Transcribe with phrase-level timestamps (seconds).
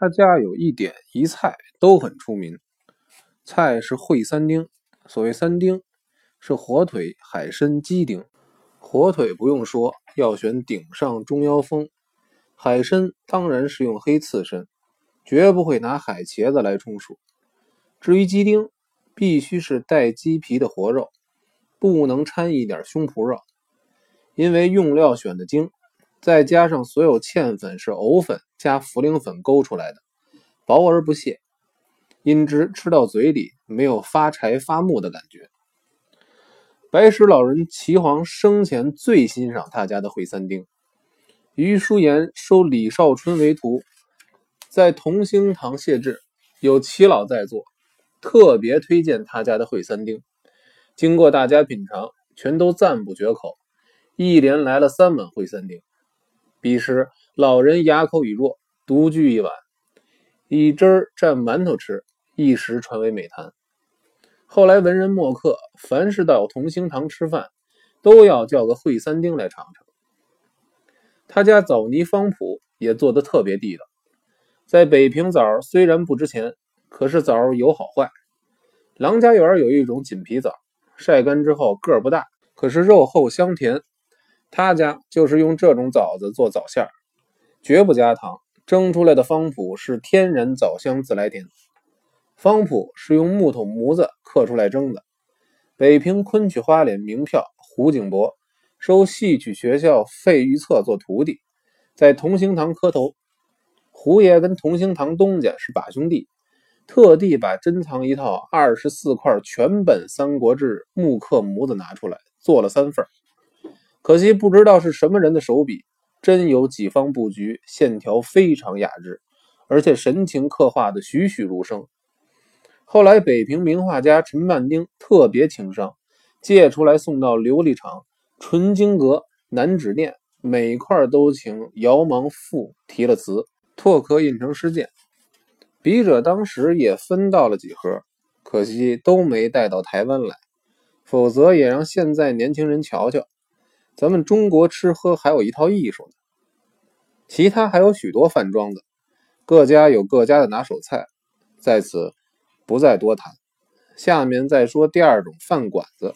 [0.00, 2.58] 他家有一点一菜都很出名。
[3.44, 4.66] 菜是烩三丁，
[5.04, 5.82] 所谓三丁，
[6.40, 8.24] 是火腿、海参、鸡丁。
[8.78, 11.88] 火腿不用说，要选顶上中腰峰；
[12.54, 14.66] 海参当然是用黑刺身，
[15.22, 17.18] 绝不会拿海茄子来充数。
[18.00, 18.70] 至于鸡丁，
[19.14, 21.10] 必须是带鸡皮的活肉，
[21.78, 23.36] 不能掺一点胸脯肉，
[24.34, 25.70] 因为用料选的精，
[26.20, 30.02] 再加上所有芡粉是藕粉加茯苓粉勾出来的，
[30.66, 31.40] 薄而不泄，
[32.22, 35.48] 因之吃到嘴里没有发柴发木的感觉。
[36.90, 40.66] 白石老人齐黄生前最欣赏他家的烩三丁，
[41.54, 43.80] 于叔岩收李少春为徒，
[44.68, 46.20] 在同兴堂谢志，
[46.60, 47.64] 有齐老在座。
[48.20, 50.22] 特别推荐他家的烩三丁，
[50.94, 53.56] 经过大家品尝，全都赞不绝口，
[54.16, 55.80] 一连来了三碗烩三丁。
[56.60, 59.52] 彼时老人牙口已弱，独具一碗，
[60.48, 62.04] 以汁儿蘸馒头吃，
[62.36, 63.52] 一时传为美谈。
[64.46, 67.48] 后来文人墨客，凡是到同兴堂吃饭，
[68.02, 69.86] 都要叫个会三丁来尝尝。
[71.28, 73.84] 他家枣泥方圃也做得特别地道，
[74.66, 76.54] 在北平枣虽然不值钱。
[76.88, 78.10] 可是枣有好坏，
[78.96, 80.52] 郎家园有一种锦皮枣，
[80.96, 82.26] 晒干之后个儿不大，
[82.56, 83.80] 可是肉厚香甜。
[84.50, 86.90] 他家就是用这种枣子做枣馅儿，
[87.62, 91.44] 绝不加糖，蒸出来的方脯是天然枣香自来甜。
[92.36, 95.04] 方脯是用木头模子刻出来蒸的。
[95.76, 98.34] 北平昆曲花脸名票胡景博
[98.78, 101.40] 收戏曲学校费玉策做徒弟，
[101.94, 103.14] 在同兴堂磕头。
[103.90, 106.28] 胡爷跟同兴堂东家是把兄弟。
[106.86, 113.06] 特地把珍藏一套二十四块全本《三国志》木刻模子拿出来做了三份
[114.02, 115.84] 可惜不知道是什么人的手笔，
[116.22, 119.20] 真有几方布局，线条非常雅致，
[119.68, 121.86] 而且神情刻画的栩栩如生。
[122.84, 125.94] 后来北平名画家陈曼丁特别情商，
[126.42, 128.04] 借出来送到琉璃厂
[128.38, 133.44] 纯金阁南纸店，每块都请姚芒赋题了词，
[133.76, 134.88] 拓刻印成诗件。
[135.82, 138.02] 笔者当时也分到了几盒，
[138.42, 140.34] 可惜都没带到台湾来，
[141.04, 143.28] 否则也让现在年轻人瞧瞧，
[144.00, 146.12] 咱们中国吃喝还有一套艺术呢。
[147.28, 148.82] 其他还有许多饭庄子，
[149.44, 151.04] 各家有各家的拿手菜，
[151.60, 152.14] 在此
[152.64, 153.34] 不再多谈。
[153.98, 156.14] 下面再说第二种饭馆子。